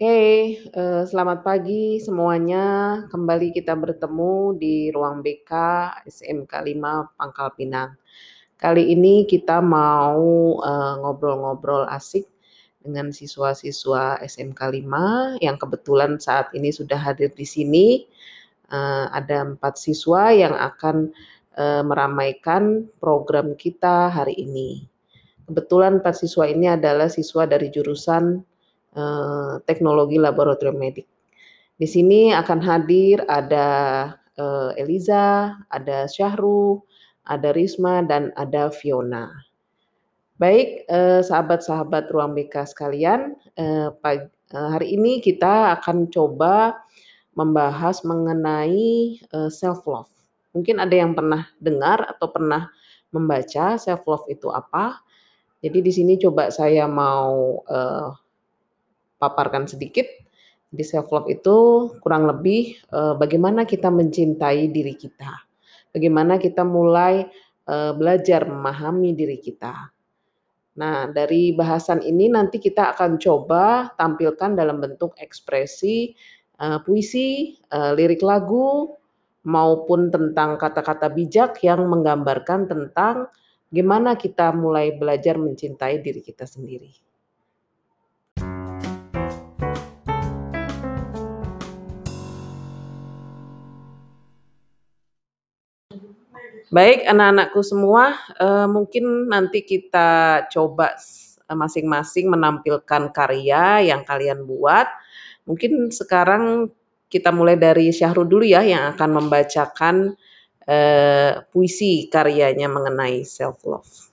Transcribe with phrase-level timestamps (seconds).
[0.00, 2.64] Oke, eee, selamat pagi semuanya.
[3.12, 5.52] Kembali kita bertemu di ruang BK
[6.08, 8.00] SMK 5 Pangkal Pinang.
[8.56, 12.24] Kali ini kita mau, eee, ngobrol-ngobrol asik
[12.80, 18.08] dengan siswa-siswa SMK 5 yang kebetulan saat ini sudah hadir di sini.
[18.72, 21.12] Eee, ada 4 siswa yang akan,
[21.60, 24.88] eee, meramaikan program kita hari ini.
[25.44, 28.40] Kebetulan 4 siswa ini adalah siswa dari jurusan
[28.96, 31.06] eee, teknologi laboratorium medik.
[31.80, 33.68] Di sini akan hadir ada,
[34.38, 36.82] eee, Eliza, ada Syahru,
[37.26, 39.30] ada Risma, dan ada Fiona.
[40.40, 46.80] Baik, eee, sahabat-sahabat ruang BK sekalian, eee, pag eee, hari ini kita akan coba
[47.38, 50.10] membahas mengenai, eee, self love.
[50.56, 52.68] Mungkin ada yang pernah dengar atau pernah
[53.14, 55.00] membaca self love itu apa.
[55.64, 58.08] Jadi di sini coba saya mau, eee
[59.20, 60.08] paparkan sedikit.
[60.72, 65.32] Di self love itu kurang lebih, eee, bagaimana kita mencintai diri kita.
[65.94, 67.26] Bagaimana kita mulai,
[67.68, 69.92] eee, belajar memahami diri kita.
[70.80, 76.14] Nah, dari bahasan ini nanti kita akan coba tampilkan dalam bentuk ekspresi,
[76.60, 78.94] eee, puisi, eee, lirik lagu,
[79.46, 83.28] maupun tentang kata-kata bijak yang menggambarkan tentang
[83.72, 87.09] gimana kita mulai belajar mencintai diri kita sendiri.
[96.70, 100.10] Baik, anak-anakku semua, eee, mungkin nanti kita
[100.54, 100.94] coba
[101.50, 104.86] masing-masing menampilkan karya yang kalian buat.
[105.50, 106.70] Mungkin sekarang
[107.10, 110.14] kita mulai dari Syahrul dulu ya yang akan membacakan,
[110.70, 114.09] eee, puisi karyanya mengenai self love.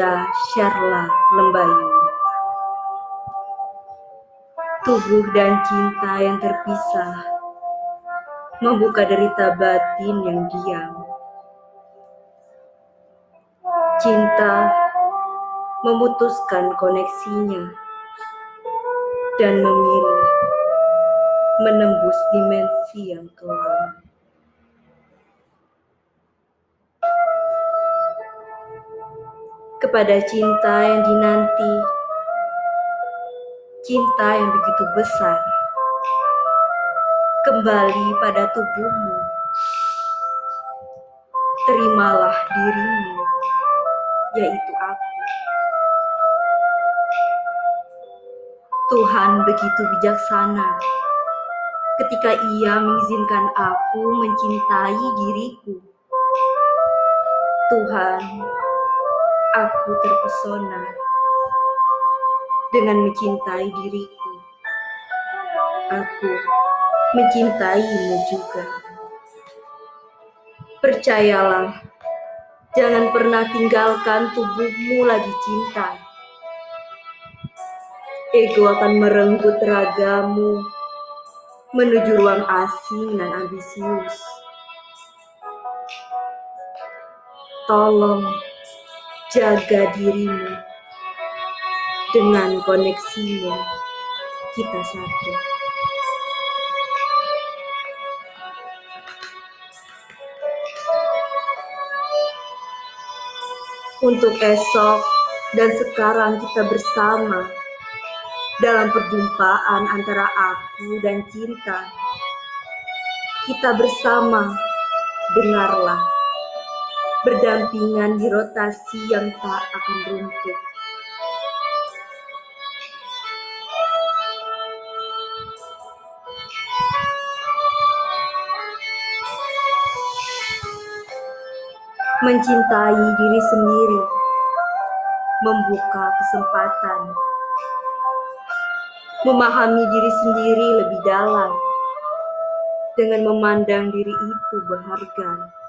[0.00, 1.04] Karya Sharla
[1.36, 1.92] Lembayu.
[4.80, 7.20] Tubuh dan cinta yang terpisah
[8.64, 11.04] membuka derita batin yang diam.
[14.00, 14.72] Cinta
[15.84, 17.68] memutuskan koneksinya
[19.36, 20.20] dan memilih
[21.60, 24.09] menembus dimensi yang kelam.
[29.80, 31.72] Kepada cinta yang dinanti,
[33.88, 35.40] cinta yang begitu besar,
[37.48, 39.16] kembali pada tubuhmu.
[41.64, 43.24] Terimalah dirimu,
[44.36, 45.12] yaitu aku.
[48.90, 50.68] Tuhan begitu bijaksana
[52.04, 55.74] ketika Ia mengizinkan aku mencintai diriku.
[57.70, 58.20] Tuhan
[59.50, 60.82] aku terpesona
[62.70, 64.32] dengan mencintai diriku.
[65.90, 66.30] Aku
[67.18, 68.64] mencintaimu juga.
[70.78, 71.82] Percayalah,
[72.78, 75.98] jangan pernah tinggalkan tubuhmu lagi cinta.
[78.30, 80.62] Ego akan merenggut ragamu
[81.74, 84.14] menuju ruang asing dan ambisius.
[87.66, 88.49] Tolong
[89.30, 90.58] jaga dirimu
[92.10, 93.58] dengan koneksinya
[94.58, 95.32] kita satu.
[104.02, 104.98] Untuk esok
[105.54, 107.46] dan sekarang kita bersama
[108.58, 111.86] dalam perjumpaan antara aku dan cinta.
[113.46, 114.50] Kita bersama,
[115.38, 116.19] dengarlah
[117.20, 120.58] berdampingan di rotasi yang tak akan runtuh.
[132.20, 134.00] Mencintai diri sendiri,
[135.44, 137.00] membuka kesempatan,
[139.24, 141.52] memahami diri sendiri lebih dalam,
[142.96, 145.59] dengan memandang diri itu berharga.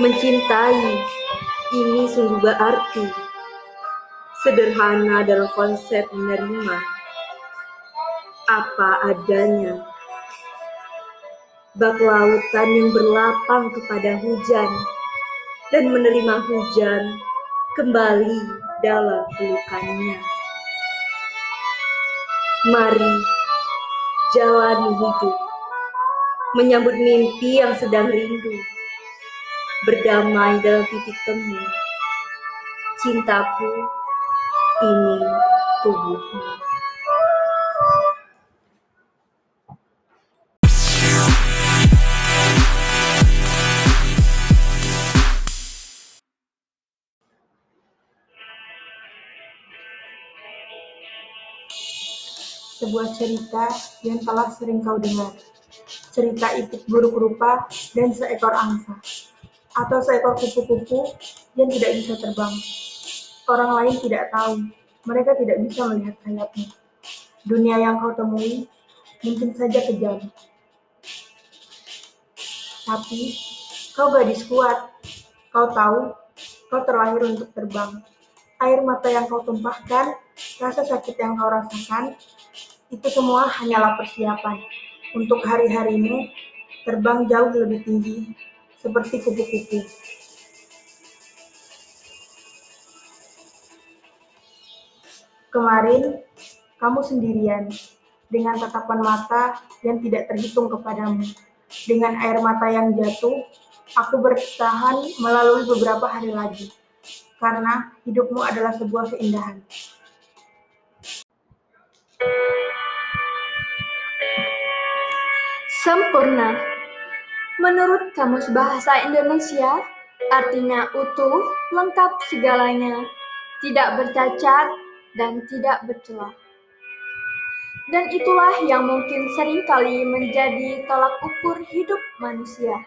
[0.00, 1.04] Mencintai
[1.76, 3.12] ini sungguh berarti,
[4.40, 6.80] sederhana dalam konsep menerima.
[8.48, 9.84] Apa adanya,
[11.76, 14.70] bak lautan yang berlapang kepada hujan,
[15.76, 17.02] dan menerima hujan
[17.76, 18.40] kembali
[18.80, 20.16] dalam pelukannya.
[22.72, 23.14] Mari
[24.32, 25.36] jalani hidup,
[26.56, 28.56] menyambut mimpi yang sedang rindu,
[29.82, 31.58] berdamai dalam titik temu.
[33.02, 33.70] Cintaku,
[34.86, 35.18] ini
[35.82, 36.62] tubuhmu.
[52.82, 53.70] sebuah cerita
[54.02, 55.30] yang telah sering kau dengar.
[56.12, 58.98] Cerita itik buruk rupa dan seekor angsa,
[59.72, 61.16] atau seekor kupu-kupu
[61.56, 62.54] yang tidak bisa terbang.
[63.48, 64.68] Orang lain tidak tahu,
[65.08, 66.68] mereka tidak bisa melihat sayapnya.
[67.42, 68.70] Dunia yang kau temui
[69.24, 70.18] mungkin saja kejam.
[72.82, 73.20] Tapi
[73.96, 74.92] kau gadis kuat,
[75.50, 76.14] kau tahu
[76.72, 78.00] kau terlahir untuk terbang.
[78.62, 80.16] Air mata yang kau tumpahkan,
[80.62, 82.14] rasa sakit yang kau rasakan,
[82.92, 84.56] itu semua hanyalah persiapan
[85.12, 86.28] untuk hari-harimu
[86.88, 88.16] terbang jauh lebih tinggi
[88.82, 89.78] seperti kupu-kupu.
[95.54, 96.18] Kemarin,
[96.82, 97.70] kamu sendirian,
[98.32, 101.22] dengan tatapan mata yang tidak terhitung kepadamu.
[101.84, 103.36] Dengan air mata yang jatuh,
[103.94, 106.72] aku bertahan melalui beberapa hari lagi,
[107.36, 109.60] karena hidupmu adalah sebuah keindahan.
[115.84, 116.71] Sempurna.
[117.62, 119.86] Menurut Kamus Bahasa Indonesia,
[120.34, 123.06] artinya utuh, lengkap segalanya,
[123.62, 124.66] tidak bercacat,
[125.14, 126.34] dan tidak bercelah.
[127.94, 132.82] Dan itulah yang mungkin sering kali menjadi tolak ukur hidup manusia.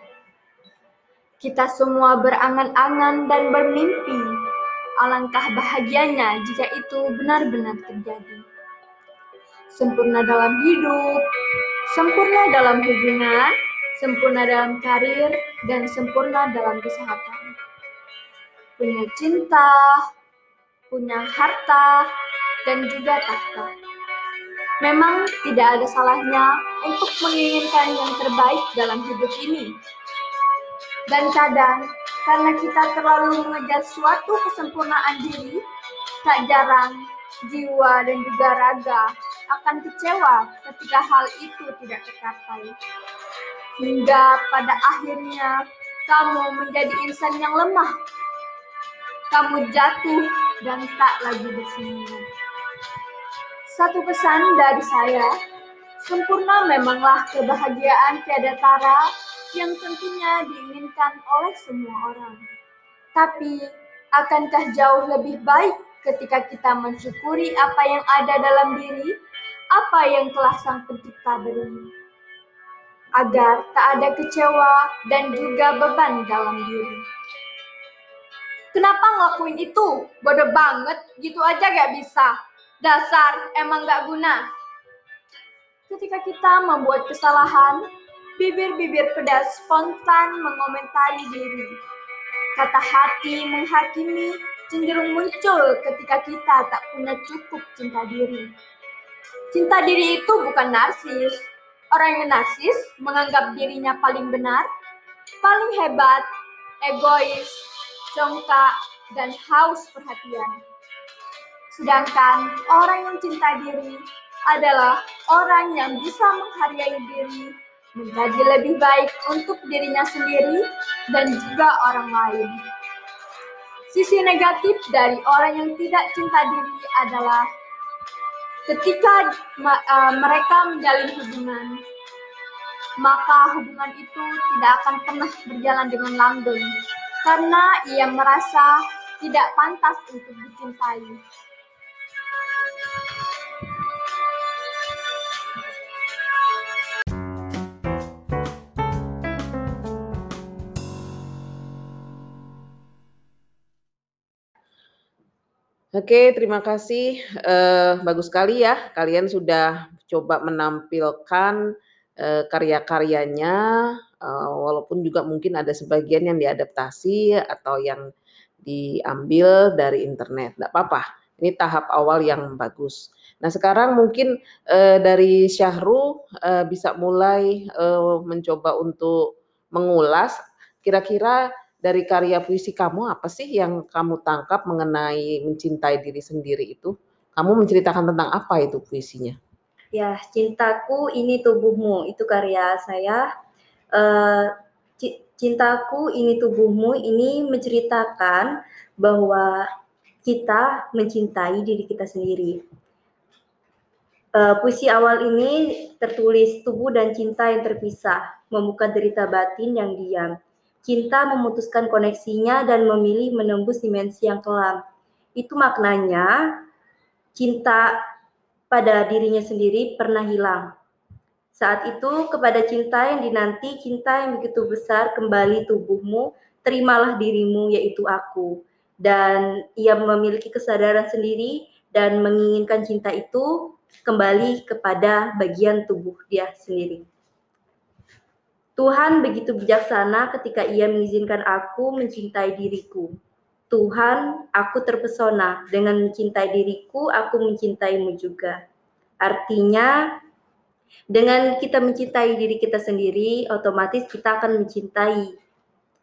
[1.40, 4.20] Kita semua berangan-angan dan bermimpi.
[5.08, 8.44] Alangkah bahagianya jika itu benar-benar terjadi.
[9.72, 11.22] Sempurna dalam hidup,
[11.96, 13.52] sempurna dalam hubungan,
[14.00, 15.32] sempurna dalam karir,
[15.68, 17.42] dan sempurna dalam kesehatan.
[18.76, 19.72] Punya cinta,
[20.92, 22.10] punya harta,
[22.68, 23.68] dan juga tahta.
[24.84, 26.46] Memang tidak ada salahnya
[26.84, 29.72] untuk menginginkan yang terbaik dalam hidup ini.
[31.08, 31.88] Dan kadang,
[32.28, 35.64] karena kita terlalu mengejar suatu kesempurnaan diri,
[36.28, 36.92] tak jarang
[37.54, 39.04] jiwa dan juga raga
[39.62, 42.64] akan kecewa ketika hal itu tidak tercapai.
[43.76, 44.24] Hingga
[44.56, 45.68] pada akhirnya
[46.08, 47.92] kamu menjadi insan yang lemah.
[49.34, 50.24] Kamu jatuh
[50.64, 52.24] dan tak lagi bersemangat.
[53.76, 55.28] Satu pesan dari saya,
[56.08, 59.12] sempurna memanglah kebahagiaan tiada tara
[59.52, 62.38] yang tentunya diinginkan oleh semua orang.
[63.12, 63.60] Tapi,
[64.16, 65.76] akankah jauh lebih baik
[66.08, 69.12] ketika kita mensyukuri apa yang ada dalam diri
[69.66, 71.90] apa yang telah Sang Pencipta beri,
[73.16, 74.74] agar tak ada kecewa
[75.08, 76.98] dan juga beban dalam diri.
[78.76, 79.88] Kenapa ngelakuin itu?
[80.20, 82.28] Bodoh banget, gitu aja gak bisa.
[82.84, 84.52] Dasar, emang gak guna.
[85.88, 87.88] Ketika kita membuat kesalahan,
[88.36, 91.68] bibir-bibir pedas spontan mengomentari diri.
[92.60, 94.36] Kata hati menghakimi
[94.68, 98.52] cenderung muncul ketika kita tak punya cukup cinta diri.
[99.56, 101.55] Cinta diri itu bukan narsis.
[101.94, 104.66] Orang yang narsis menganggap dirinya paling benar,
[105.44, 106.24] paling hebat,
[106.90, 107.50] egois,
[108.18, 108.74] congkak,
[109.14, 110.52] dan haus perhatian.
[111.78, 114.00] Sedangkan orang yang cinta diri
[114.50, 117.46] adalah orang yang bisa menghargai diri
[117.96, 120.68] menjadi lebih baik untuk dirinya sendiri
[121.16, 122.50] dan juga orang lain.
[123.96, 126.76] Sisi negatif dari orang yang tidak cinta diri
[127.08, 127.48] adalah
[128.66, 129.14] ketika
[129.62, 131.66] uh, mereka menjalin hubungan,
[132.98, 134.24] maka hubungan itu
[134.56, 136.66] tidak akan pernah berjalan dengan langgeng
[137.26, 138.82] karena ia merasa
[139.20, 141.02] tidak pantas untuk dicintai.
[155.96, 157.24] Oke, terima kasih.
[157.40, 161.72] Uh, bagus sekali ya, kalian sudah coba menampilkan
[162.20, 163.56] uh, karya-karyanya,
[164.20, 168.12] uh, walaupun juga mungkin ada sebagian yang diadaptasi atau yang
[168.60, 170.60] diambil dari internet.
[170.60, 173.16] Tidak apa-apa, ini tahap awal yang bagus.
[173.40, 174.36] Nah, sekarang mungkin
[174.68, 179.40] uh, dari Syahrul uh, bisa mulai uh, mencoba untuk
[179.72, 180.36] mengulas
[180.84, 186.98] kira-kira dari karya puisi kamu apa sih yang kamu tangkap mengenai mencintai diri sendiri itu?
[187.38, 189.38] Kamu menceritakan tentang apa itu puisinya?
[189.94, 193.38] Ya, cintaku ini tubuhmu itu karya saya.
[193.94, 194.50] Uh,
[195.38, 198.66] cintaku ini tubuhmu ini menceritakan
[198.98, 199.70] bahwa
[200.26, 202.66] kita mencintai diri kita sendiri.
[204.34, 210.42] Uh, puisi awal ini tertulis tubuh dan cinta yang terpisah, membuka derita batin yang diam.
[210.86, 214.86] Cinta memutuskan koneksinya dan memilih menembus dimensi yang kelam.
[215.34, 216.62] Itu maknanya
[217.34, 217.98] cinta
[218.70, 220.78] pada dirinya sendiri pernah hilang.
[221.50, 228.06] Saat itu kepada cinta yang dinanti, cinta yang begitu besar kembali tubuhmu, terimalah dirimu yaitu
[228.06, 228.62] aku.
[229.02, 231.66] Dan ia memiliki kesadaran sendiri
[231.96, 233.74] dan menginginkan cinta itu
[234.06, 237.08] kembali kepada bagian tubuh dia sendiri.
[238.76, 243.16] Tuhan begitu bijaksana ketika Ia mengizinkan aku mencintai diriku.
[243.72, 248.68] Tuhan, aku terpesona dengan mencintai diriku, aku mencintaimu juga.
[249.18, 250.20] Artinya,
[251.08, 255.34] dengan kita mencintai diri kita sendiri, otomatis kita akan mencintai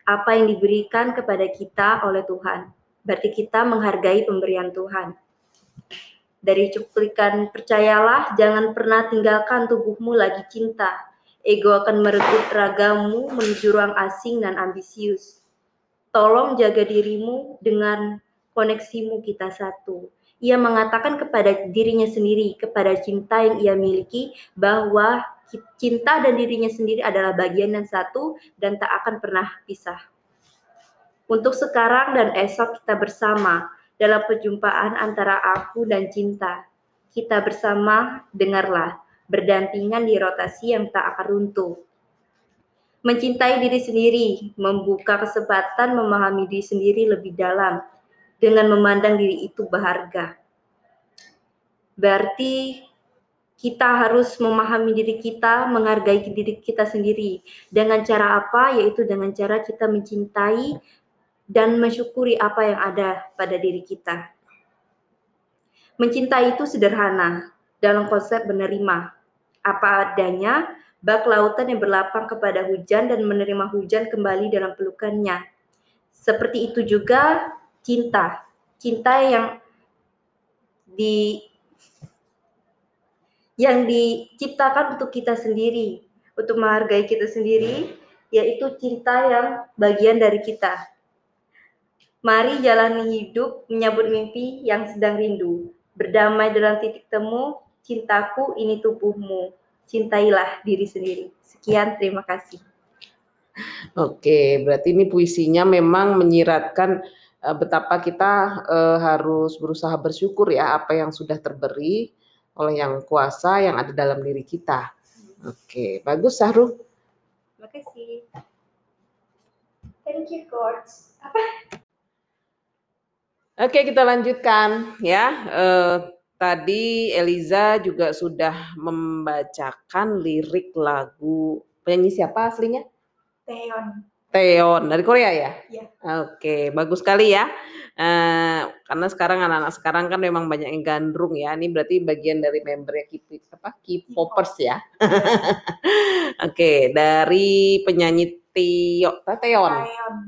[0.02, 2.73] apa yang diberikan kepada kita oleh Tuhan.
[3.07, 5.14] Berarti kita menghargai pemberian Tuhan.
[6.43, 11.12] Dari cuplikan percayalah, jangan pernah tinggalkan tubuhmu lagi cinta.
[11.42, 15.42] Ego akan merebut ragamu menuju ruang asing dan ambisius.
[16.14, 18.22] Tolong jaga dirimu dengan
[18.54, 20.06] koneksimu kita satu.
[20.42, 25.22] Ia mengatakan kepada dirinya sendiri, kepada cinta yang ia miliki, bahwa
[25.78, 29.99] cinta dan dirinya sendiri adalah bagian yang satu dan tak akan pernah pisah.
[31.30, 33.70] Untuk sekarang dan esok kita bersama,
[34.02, 36.66] dalam perjumpaan antara aku dan cinta.
[37.14, 38.99] Kita bersama, dengarlah,
[39.31, 41.75] berdampingan di rotasi yang tak akan runtuh.
[43.02, 47.83] Mencintai diri sendiri, membuka kesempatan memahami diri sendiri lebih dalam,
[48.38, 50.38] dengan memandang diri itu berharga.
[51.99, 52.83] Berarti
[53.62, 57.47] kita harus memahami diri kita, menghargai diri kita sendiri.
[57.71, 58.75] Dengan cara apa?
[58.75, 60.83] Yaitu dengan cara kita mencintai
[61.47, 64.35] dan mensyukuri apa yang ada pada diri kita.
[66.02, 69.10] Mencintai itu sederhana dalam konsep menerima
[69.66, 70.70] apa adanya,
[71.02, 75.42] bak lautan yang berlapang kepada hujan dan menerima hujan kembali dalam pelukannya.
[76.14, 77.50] Seperti itu juga
[77.82, 78.46] cinta.
[78.78, 79.58] Cinta yang
[80.86, 81.42] di
[83.58, 86.02] yang diciptakan untuk kita sendiri,
[86.34, 87.94] untuk menghargai kita sendiri,
[88.34, 89.46] yaitu cinta yang
[89.78, 90.90] bagian dari kita.
[92.22, 95.74] Mari jalani hidup menyambut mimpi yang sedang rindu.
[95.94, 99.54] Berdamai dalam titik temu, cintaku ini tubuhmu.
[99.86, 101.24] Cintailah diri sendiri.
[101.44, 102.62] Sekian, terima kasih.
[103.92, 107.04] Oke, berarti ini puisinya memang menyiratkan
[107.44, 112.08] uh, betapa kita uh, harus berusaha bersyukur ya apa yang sudah terberi
[112.56, 114.88] oleh yang kuasa yang ada dalam diri kita.
[115.44, 116.78] Oke, bagus Sahrul.
[117.58, 118.24] Terima kasih.
[120.02, 121.12] Thank you, Coach.
[121.20, 121.40] Apa?
[123.62, 125.26] Oke, kita lanjutkan ya.
[125.50, 125.96] Eh,
[126.42, 132.82] tadi Eliza juga sudah membacakan lirik lagu penyanyi siapa aslinya?
[133.46, 134.02] Teon.
[134.34, 135.50] Teon dari Korea ya?
[135.70, 135.87] Iya.
[136.26, 137.46] Oke, bagus sekali ya.
[137.92, 141.54] Eh, karena sekarang anak-anak sekarang kan memang banyak yang gandrung ya.
[141.54, 144.82] Ini berarti bagian dari membernya K-popers ya.
[146.49, 149.73] Oke, dari penyanyi Tio, Teon.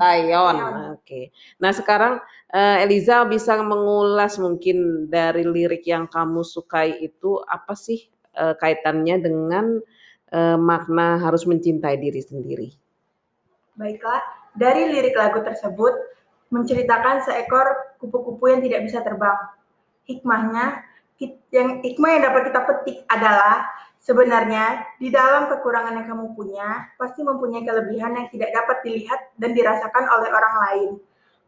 [0.00, 0.57] Taeyon.
[0.97, 1.28] Oke.
[1.61, 2.21] Nah, sekarang
[2.57, 8.09] uh, Eliza bisa mengulas mungkin dari lirik yang kamu sukai itu apa sih
[8.40, 9.78] uh, kaitannya dengan
[10.33, 12.69] uh, makna harus mencintai diri sendiri?
[13.76, 14.23] Baiklah,
[14.57, 15.93] dari lirik lagu tersebut
[16.49, 19.37] menceritakan seekor kupu-kupu yang tidak bisa terbang.
[20.07, 20.85] Hikmahnya,
[21.50, 23.66] yang hikmah yang dapat kita petik adalah
[24.04, 29.56] sebenarnya di dalam kekurangan yang kamu punya pasti mempunyai kelebihan yang tidak dapat dilihat dan
[29.56, 30.90] dirasakan oleh orang lain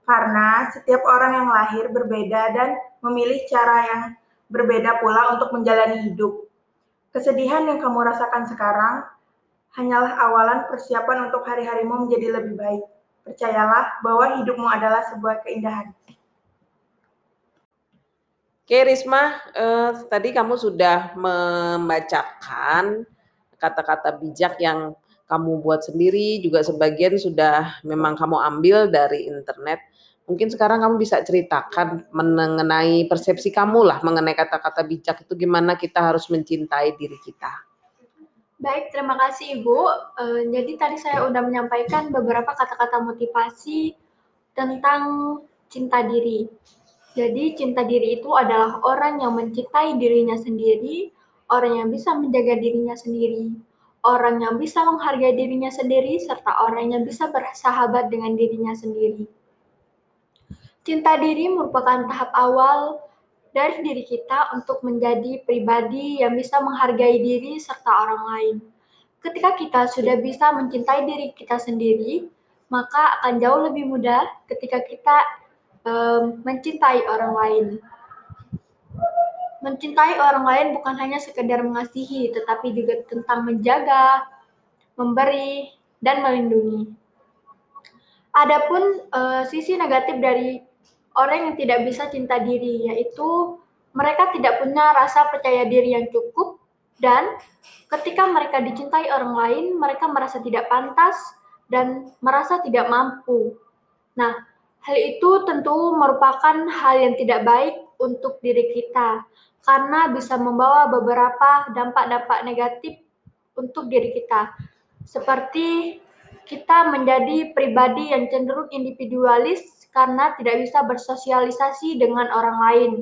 [0.08, 2.68] karena setiap orang yang lahir berbeda dan
[3.04, 4.02] memilih cara yang
[4.46, 6.46] berbeda pula untuk menjalani hidup.
[7.10, 9.02] Kesedihan yang kamu rasakan sekarang
[9.74, 12.84] hanyalah awalan persiapan untuk hari-harimu menjadi lebih baik.
[13.26, 15.90] Percayalah bahwa hidupmu adalah sebuah keindahan.
[18.66, 23.06] Oke Risma, eh, tadi kamu sudah membacakan
[23.62, 24.90] kata-kata bijak yang
[25.30, 29.86] kamu buat sendiri, juga sebagian sudah memang kamu ambil dari internet.
[30.26, 36.02] Mungkin sekarang kamu bisa ceritakan mengenai persepsi kamu lah mengenai kata-kata bijak itu gimana kita
[36.02, 37.70] harus mencintai diri kita.
[38.58, 39.78] Baik, terima kasih Ibu.
[40.18, 43.94] Uh, jadi tadi saya sudah menyampaikan beberapa kata-kata motivasi
[44.58, 45.38] tentang
[45.70, 46.50] cinta diri.
[47.16, 51.08] Jadi cinta diri itu adalah orang yang mencintai dirinya sendiri,
[51.48, 53.56] orang yang bisa menjaga dirinya sendiri,
[54.04, 59.24] orang yang bisa menghargai dirinya sendiri, serta orang yang bisa bersahabat dengan dirinya sendiri.
[60.84, 63.00] Cinta diri merupakan tahap awal
[63.56, 68.56] dari diri kita untuk menjadi pribadi yang bisa menghargai diri serta orang lain.
[69.24, 72.28] Ketika kita sudah bisa mencintai diri kita sendiri,
[72.68, 75.45] maka akan jauh lebih mudah ketika kita
[75.86, 77.66] um, mencintai orang lain.
[79.64, 84.26] Mencintai orang lain bukan hanya sekedar mengasihi, tetapi juga tentang menjaga,
[84.98, 85.72] memberi,
[86.04, 86.92] dan melindungi.
[88.36, 90.60] Adapun uh, sisi negatif dari
[91.16, 93.56] orang yang tidak bisa cinta diri, yaitu
[93.96, 96.60] mereka tidak punya rasa percaya diri yang cukup
[97.00, 97.40] dan
[97.96, 101.16] ketika mereka dicintai orang lain, mereka merasa tidak pantas
[101.72, 103.56] dan merasa tidak mampu.
[104.16, 104.36] Nah,
[104.86, 109.26] hal itu tentu merupakan hal yang tidak baik untuk diri kita
[109.66, 113.02] karena bisa membawa beberapa dampak-dampak negatif
[113.58, 114.54] untuk diri kita.
[115.02, 115.98] Seperti
[116.46, 122.92] kita menjadi pribadi yang cenderung individualis karena tidak bisa bersosialisasi dengan orang lain.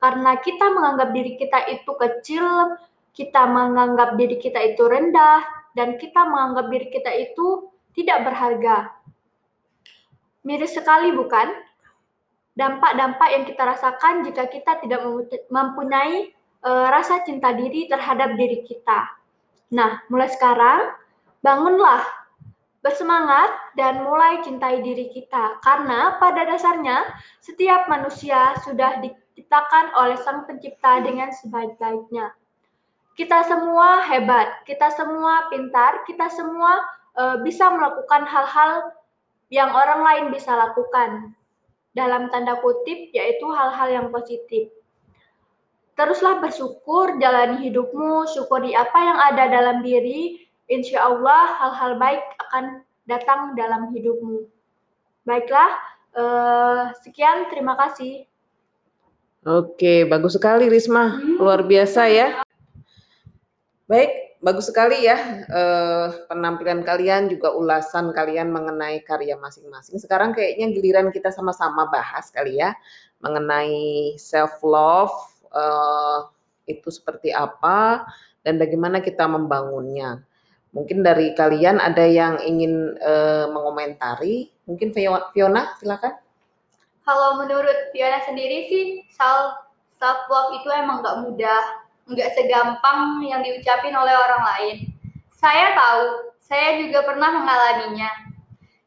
[0.00, 2.46] Karena kita menganggap diri kita itu kecil,
[3.12, 5.44] kita menganggap diri kita itu rendah,
[5.76, 8.97] dan kita menganggap diri kita itu tidak berharga.
[10.48, 11.52] Miris sekali bukan?
[12.56, 15.04] Dampak-dampak yang kita rasakan jika kita tidak
[15.52, 16.32] mempunyai
[16.64, 19.12] e, rasa cinta diri terhadap diri kita.
[19.76, 20.96] Nah, mulai sekarang,
[21.44, 22.00] bangunlah
[22.80, 27.04] bersemangat dan mulai cintai diri kita karena pada dasarnya
[27.44, 32.32] setiap manusia sudah diciptakan oleh Sang Pencipta dengan sebaik-baiknya.
[33.18, 36.80] Kita semua hebat, kita semua pintar, kita semua
[37.18, 38.94] uh, bisa melakukan hal-hal
[39.48, 41.32] yang orang lain bisa lakukan.
[41.96, 44.70] Dalam tanda kutip yaitu hal-hal yang positif.
[45.98, 52.86] Teruslah bersyukur, jalani hidupmu, syukuri apa yang ada dalam diri, insya Allah hal-hal baik akan
[53.10, 54.46] datang dalam hidupmu.
[55.26, 55.74] Baiklah,
[56.14, 58.30] uh, sekian, terima kasih.
[59.42, 61.40] Oke, bagus sekali Risma, hmm.
[61.40, 62.46] luar biasa ya.
[63.88, 65.18] Baik, bagus sekali ya
[65.50, 69.98] uh, penampilan kalian juga ulasan kalian mengenai karya masing-masing.
[69.98, 72.74] Sekarang kayaknya giliran kita sama-sama bahas kali ya
[73.18, 75.10] mengenai self love
[75.50, 76.18] eh,
[76.70, 78.06] itu seperti apa
[78.46, 80.22] dan bagaimana kita membangunnya.
[80.76, 84.52] Mungkin dari kalian ada yang ingin uh, mengomentari?
[84.68, 86.12] Mungkin Fiona, silakan.
[87.08, 88.84] Kalau menurut Fiona sendiri sih,
[89.16, 89.64] self
[89.96, 94.76] self love itu emang nggak mudah, nggak segampang yang diucapin oleh orang lain.
[95.36, 98.10] Saya tahu, saya juga pernah mengalaminya.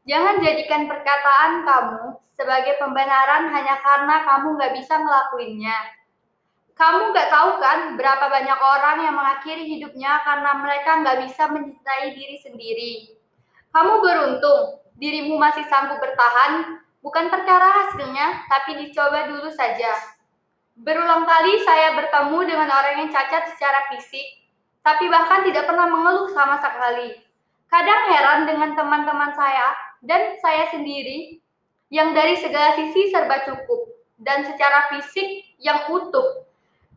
[0.10, 5.78] Jangan jadikan perkataan kamu sebagai pembenaran hanya karena kamu nggak bisa ngelakuinnya
[6.82, 12.18] kamu nggak tahu kan berapa banyak orang yang mengakhiri hidupnya karena mereka nggak bisa mencintai
[12.18, 12.94] diri sendiri.
[13.70, 19.94] Kamu beruntung, dirimu masih sanggup bertahan, bukan perkara hasilnya, tapi dicoba dulu saja.
[20.80, 24.24] Berulang kali saya bertemu dengan orang yang cacat secara fisik,
[24.86, 27.20] tapi bahkan tidak pernah mengeluh sama sekali.
[27.68, 29.68] Kadang heran dengan teman-teman saya
[30.04, 31.40] dan saya sendiri
[31.92, 33.92] yang dari segala sisi serba cukup
[34.24, 36.48] dan secara fisik yang utuh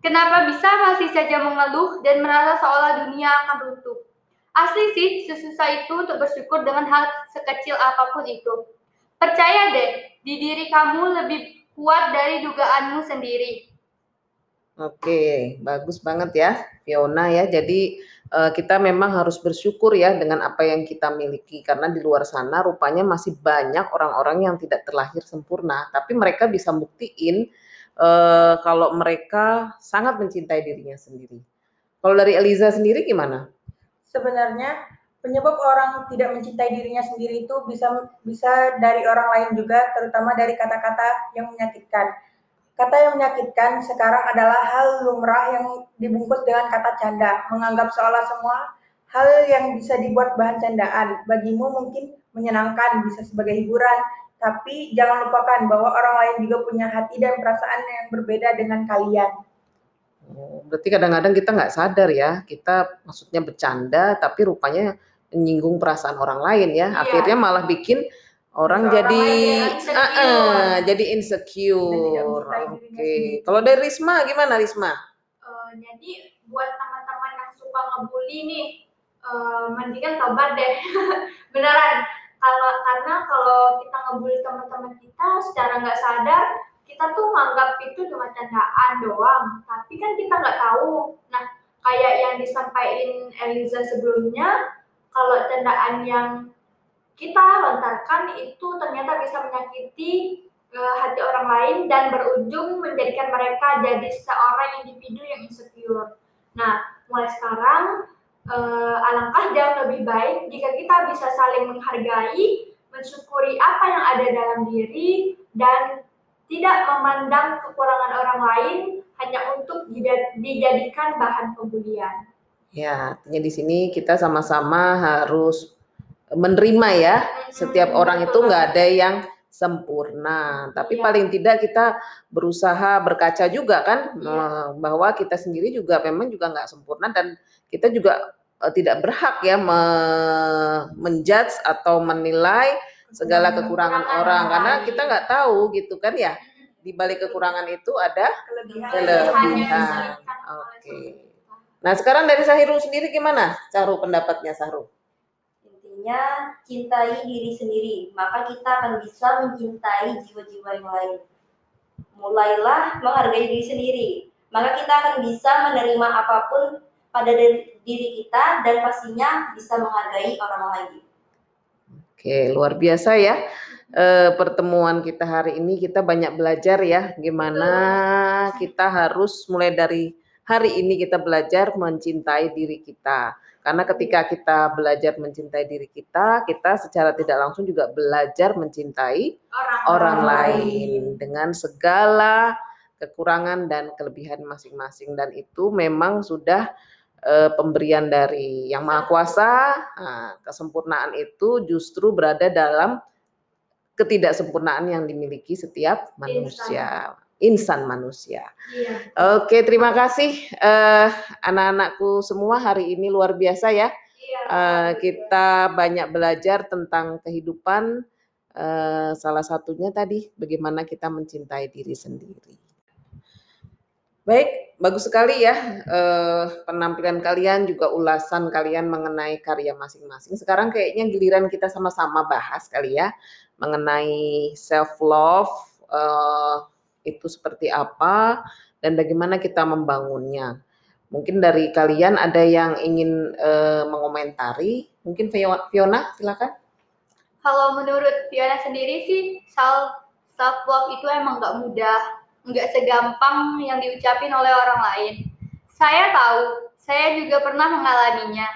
[0.05, 4.05] Kenapa bisa masih saja mengeluh dan merasa seolah dunia akan runtuh?
[4.53, 8.69] Asli sih, sesusah itu untuk bersyukur dengan hal sekecil apa pun itu.
[9.17, 13.69] Percaya deh, di diri kamu lebih kuat dari dugaanmu sendiri.
[14.75, 17.47] Oke, bagus banget ya, Fiona ya.
[17.47, 18.03] Jadi
[18.35, 22.59] eh, kita memang harus bersyukur ya dengan apa yang kita miliki karena di luar sana
[22.67, 27.47] rupanya masih banyak orang-orang yang tidak terlahir sempurna, tapi mereka bisa buktiin
[27.99, 31.39] uh, kalau mereka sangat mencintai dirinya sendiri.
[32.03, 33.49] Kalau dari Eliza sendiri gimana?
[34.05, 34.94] Sebenarnya
[35.25, 40.53] penyebab orang tidak mencintai dirinya sendiri itu bisa bisa dari orang lain juga, terutama dari
[40.53, 42.13] kata-kata yang menyakitkan.
[42.77, 48.77] Kata yang menyakitkan sekarang adalah hal lumrah yang dibungkus dengan kata canda, menganggap seolah semua
[49.17, 53.99] hal yang bisa dibuat bahan candaan bagimu mungkin menyenangkan, bisa sebagai hiburan,
[54.43, 59.33] tapi jangan lupakan bahwa orang lain juga punya hati dan perasaan yang berbeda dengan kalian.
[60.35, 64.99] Oh, berarti kadang-kadang kita nggak sadar ya, kita maksudnya bercanda, tapi rupanya
[65.35, 66.89] menyinggung perasaan orang lain ya.
[66.95, 67.03] Iya.
[67.03, 68.07] Akhirnya malah bikin
[68.55, 69.23] orang Seorang jadi
[69.67, 69.99] insecure.
[69.99, 72.47] Ah, ah, jadi insecure.
[72.47, 72.59] Oke.
[72.87, 73.43] sendiri.
[73.43, 74.93] Kalau dari Risma gimana Risma?
[75.43, 76.11] Eh, jadi
[76.47, 78.67] buat teman-teman yang suka ngebully nih,
[79.27, 80.73] eh, mendingan tobat deh.
[81.55, 82.07] Beneran.
[82.39, 86.45] Kalau karena kalau kita ngebully teman-teman kita secara nggak sadar,
[86.85, 89.45] kita tuh nganggap itu cuma candaan doang.
[89.67, 91.19] Tapi kan kita nggak tahu.
[91.33, 91.43] Nah,
[91.85, 94.73] kayak yang disampaikan Eliza sebelumnya,
[95.15, 96.29] kalau candaan yang
[97.15, 100.13] kita lontarkan itu ternyata bisa menyakiti
[100.75, 106.19] eh, hati orang lain dan berujung menjadikan mereka jadi seorang individu yang insecure.
[106.59, 108.11] Nah, mulai sekarang
[108.51, 114.59] eh, alangkah jauh lebih baik jika kita bisa saling menghargai, mensyukuri apa yang ada dalam
[114.67, 116.03] diri dan
[116.51, 118.79] tidak memandang kekurangan orang lain
[119.23, 122.27] hanya untuk dija- dijadikan bahan pembulian.
[122.75, 125.71] Ya, artinya di sini kita sama-sama harus
[126.35, 127.17] menerima ya.
[127.55, 129.15] Setiap orang itu nggak ada yang
[129.49, 131.03] sempurna, tapi Iya.
[131.07, 131.95] paling tidak kita
[132.27, 137.39] berusaha berkaca juga kan eh, bahwa kita sendiri juga memang juga nggak sempurna dan
[137.71, 142.75] kita juga eh, tidak berhak ya me- menjudge atau menilai
[143.15, 146.35] segala kekurangan orang karena kita nggak tahu gitu kan ya
[146.83, 148.91] di balik kekurangan itu ada Kelebihan.
[148.91, 150.19] Kelebihan.
[150.51, 150.99] Oke.
[151.85, 153.53] Nah sekarang dari Sahirul sendiri gimana?
[153.69, 154.89] Caru pendapatnya Sahru?
[155.69, 161.13] Intinya cintai diri sendiri, maka kita akan bisa mencintai jiwa-jiwa yang lain.
[162.17, 164.09] Mulailah menghargai diri sendiri,
[164.49, 166.63] maka kita akan bisa menerima apa pun
[167.13, 167.31] pada
[167.85, 170.93] diri kita dan pastinya bisa menghargai orang lain.
[172.17, 173.45] Oke, luar biasa ya.
[173.95, 180.11] Eh, pertemuan kita hari ini kita banyak belajar ya gimana kita harus mulai dari
[180.45, 183.37] hari ini kita belajar mencintai diri kita.
[183.65, 189.81] Karena ketika kita belajar mencintai diri kita, kita secara tidak langsung juga belajar mencintai Orang,
[189.89, 191.03] orang lain.
[191.17, 192.53] dengan segala
[193.01, 195.17] kekurangan dan kelebihan masing-masing.
[195.17, 196.77] Dan itu memang sudah
[197.25, 199.53] eh, pemberian dari yang maha kuasa.
[199.97, 203.01] Nah, kesempurnaan itu justru berada dalam
[203.97, 208.95] ketidaksempurnaan yang dimiliki setiap manusia insan manusia Iya.
[209.45, 211.09] oke terima kasih eh,
[211.45, 213.93] anak-anakku semua hari ini luar biasa ya
[214.25, 214.41] Iya.
[214.49, 218.03] Eh, kita banyak belajar tentang kehidupan
[218.57, 222.55] eh, salah satunya tadi bagaimana kita mencintai diri sendiri.
[224.25, 225.53] Baik, bagus sekali ya
[225.85, 230.41] eh, penampilan kalian juga ulasan kalian mengenai karya masing-masing.
[230.41, 233.13] Sekarang kayaknya giliran kita sama-sama bahas kali ya
[233.61, 235.53] mengenai self love
[237.05, 238.43] itu seperti apa
[238.81, 240.61] dan bagaimana kita membangunnya.
[241.13, 244.89] Mungkin dari kalian ada yang ingin eh, mengomentari.
[245.07, 246.51] Mungkin Fio- Fiona, silakan.
[247.45, 250.01] Kalau menurut Fiona sendiri sih self
[250.35, 252.01] self love itu emang nggak mudah,
[252.49, 255.15] nggak segampang yang diucapin oleh orang lain.
[255.71, 258.49] Saya tahu, saya juga pernah mengalaminya.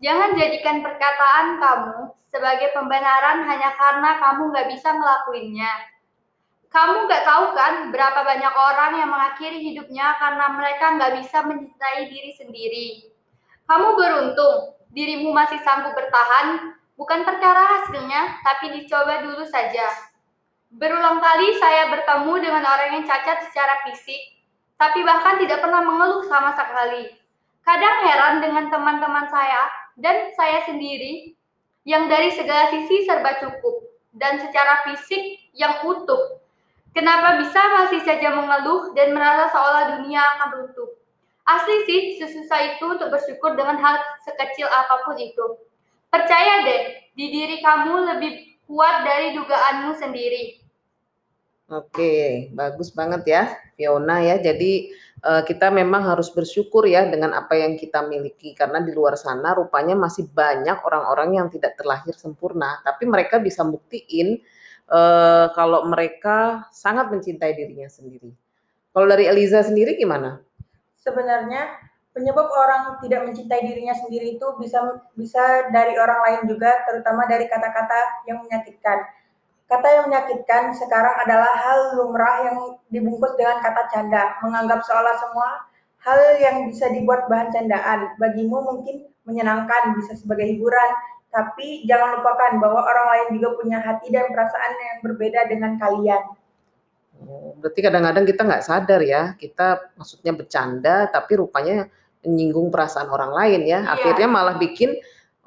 [0.00, 5.72] Jangan jadikan perkataan kamu sebagai pembenaran hanya karena kamu nggak bisa ngelakuinnya.
[6.74, 12.10] Kamu nggak tahu kan berapa banyak orang yang mengakhiri hidupnya karena mereka nggak bisa mencintai
[12.10, 12.88] diri sendiri.
[13.70, 19.86] Kamu beruntung, dirimu masih sanggup bertahan, bukan perkara hasilnya, tapi dicoba dulu saja.
[20.74, 24.42] Berulang kali saya bertemu dengan orang yang cacat secara fisik,
[24.74, 27.06] tapi bahkan tidak pernah mengeluh sama sekali.
[27.62, 31.38] Kadang heran dengan teman-teman saya dan saya sendiri
[31.86, 36.43] yang dari segala sisi serba cukup dan secara fisik yang utuh.
[36.94, 40.94] Kenapa bisa masih saja mengeluh dan merasa seolah dunia akan runtuh?
[41.42, 45.58] Asli sih, sesusah itu untuk bersyukur dengan hal sekecil apa pun itu.
[46.08, 46.82] Percaya deh,
[47.18, 48.32] di diri kamu lebih
[48.70, 50.62] kuat dari dugaanmu sendiri.
[51.74, 53.42] Oke, bagus banget ya,
[53.74, 54.38] Fiona ya.
[54.38, 59.18] Jadi eh, kita memang harus bersyukur ya dengan apa yang kita miliki karena di luar
[59.18, 64.38] sana rupanya masih banyak orang-orang yang tidak terlahir sempurna, tapi mereka bisa buktiin
[64.88, 68.32] eh, kalau mereka sangat mencintai dirinya sendiri.
[68.94, 70.38] Kalau dari Eliza sendiri gimana?
[71.02, 71.66] Sebenarnya
[72.14, 77.50] penyebab orang tidak mencintai dirinya sendiri itu bisa bisa dari orang lain juga, terutama dari
[77.50, 79.02] kata-kata yang menyakitkan.
[79.64, 82.56] Kata yang menyakitkan sekarang adalah hal lumrah yang
[82.92, 85.48] dibungkus dengan kata canda, menganggap seolah semua
[86.04, 88.14] hal yang bisa dibuat bahan candaan.
[88.20, 90.90] Bagimu mungkin menyenangkan, bisa sebagai hiburan,
[91.34, 96.22] tapi jangan lupakan bahwa orang lain juga punya hati dan perasaan yang berbeda dengan kalian.
[97.26, 101.90] Oh, Berarti kadang-kadang kita nggak sadar ya, kita maksudnya bercanda, tapi rupanya
[102.22, 103.82] menyinggung perasaan orang lain ya.
[103.82, 103.90] Iya.
[103.98, 104.94] Akhirnya malah bikin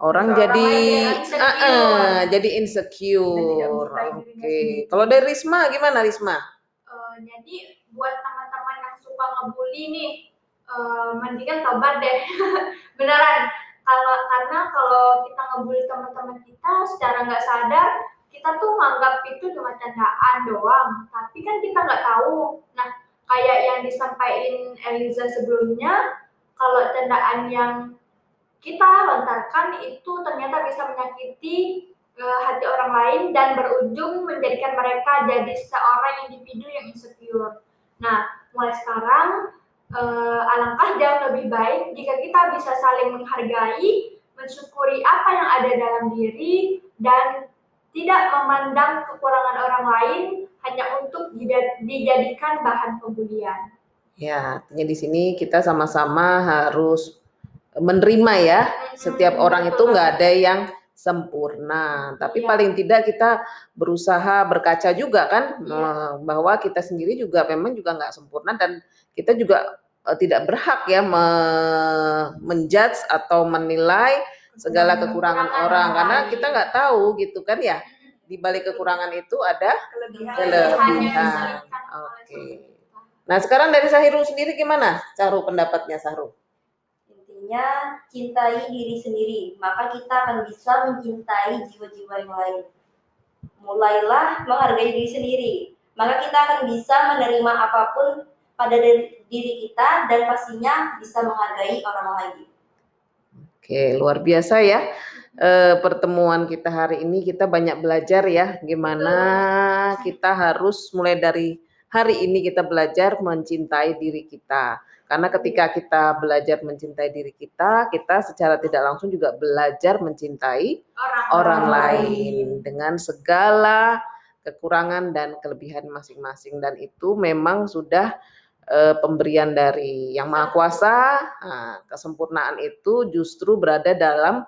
[0.03, 0.67] orang Seorang jadi
[1.15, 1.39] insecure.
[1.39, 3.87] Ah, ah, jadi insecure.
[3.87, 4.03] Oke.
[4.27, 4.61] sendiri.
[4.91, 6.35] Kalau dari Risma gimana Risma?
[6.83, 7.55] Eh, jadi
[7.95, 10.11] buat teman-teman yang suka ngebully nih,
[10.67, 12.17] eh, mendingan tobat deh.
[12.99, 13.66] Beneran.
[13.87, 19.79] Kalau karena kalau kita ngebully teman-teman kita secara nggak sadar, kita tuh nganggap itu cuma
[19.79, 21.07] candaan doang.
[21.07, 22.59] Tapi kan kita nggak tahu.
[22.75, 22.87] Nah,
[23.31, 26.19] kayak yang disampaikan Eliza sebelumnya,
[26.59, 27.73] kalau candaan yang
[28.59, 31.57] kita lontarkan itu ternyata bisa menyakiti
[32.19, 37.63] eh, hati orang lain dan berujung menjadikan mereka jadi seorang individu yang insecure.
[38.03, 39.56] Nah, mulai sekarang
[39.93, 46.03] eh, alangkah jauh lebih baik jika kita bisa saling menghargai, mensyukuri apa yang ada dalam
[46.13, 47.47] diri, dan
[47.93, 50.21] tidak memandang kekurangan orang lain
[50.67, 51.33] hanya untuk
[51.81, 53.73] dijadikan bahan pembulian.
[54.17, 57.21] Ya, artinya di sini kita sama-sama harus
[57.77, 58.61] menerima ya.
[58.97, 60.59] Setiap orang itu nggak ada yang
[60.97, 62.47] sempurna, tapi Iya.
[62.49, 63.45] paling tidak kita
[63.77, 68.81] berusaha berkaca juga kan eh, bahwa kita sendiri juga memang juga nggak sempurna dan
[69.13, 69.77] kita juga
[70.09, 74.17] eh, tidak berhak ya me- menjudge atau menilai
[74.57, 77.77] segala kekurangan Kekurangan orang orang karena kita nggak tahu gitu kan ya
[78.25, 81.61] di balik kekurangan itu ada Kelebihan.
[81.93, 82.25] Oke.
[82.25, 82.73] kita.
[83.27, 84.97] Nah sekarang dari Sahiru sendiri gimana?
[85.13, 86.33] Caru pendapatnya Saru?
[87.47, 92.57] Intinya cintai diri sendiri, maka kita akan bisa mencintai jiwa-jiwa yang lain.
[93.63, 95.53] Mulailah menghargai diri sendiri,
[95.95, 98.07] maka kita akan bisa menerima apa pun
[98.59, 98.75] pada
[99.31, 102.37] diri kita dan pastinya bisa menghargai orang lain.
[103.63, 104.83] Oke, luar biasa ya.
[105.39, 111.55] Eh, pertemuan kita hari ini kita banyak belajar ya gimana kita harus mulai dari
[111.87, 114.83] hari ini kita belajar mencintai diri kita.
[115.07, 121.25] Karena ketika kita belajar mencintai diri kita, kita secara tidak langsung juga belajar mencintai Orang,
[121.31, 122.03] orang lain.
[122.03, 124.03] lain dengan segala
[124.43, 128.19] kekurangan dan kelebihan masing-masing dan itu memang sudah
[128.67, 130.97] eh, pemberian dari Yang Maha Kuasa.
[131.39, 134.43] Nah, kesempurnaan itu justru berada dalam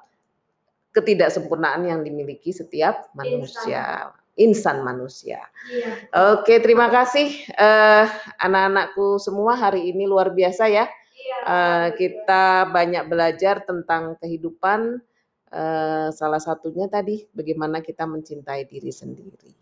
[0.92, 5.44] ketidaksempurnaan yang dimiliki setiap manusia, insan manusia.
[5.68, 5.92] Iya.
[6.40, 8.06] Oke, terima kasih eh,
[8.40, 10.88] anak-anakku semua hari ini luar biasa ya.
[10.88, 11.38] Iya.
[11.44, 15.04] Eh, kita banyak belajar tentang kehidupan.
[15.50, 19.59] eh, salah satunya tadi bagaimana kita mencintai diri sendiri.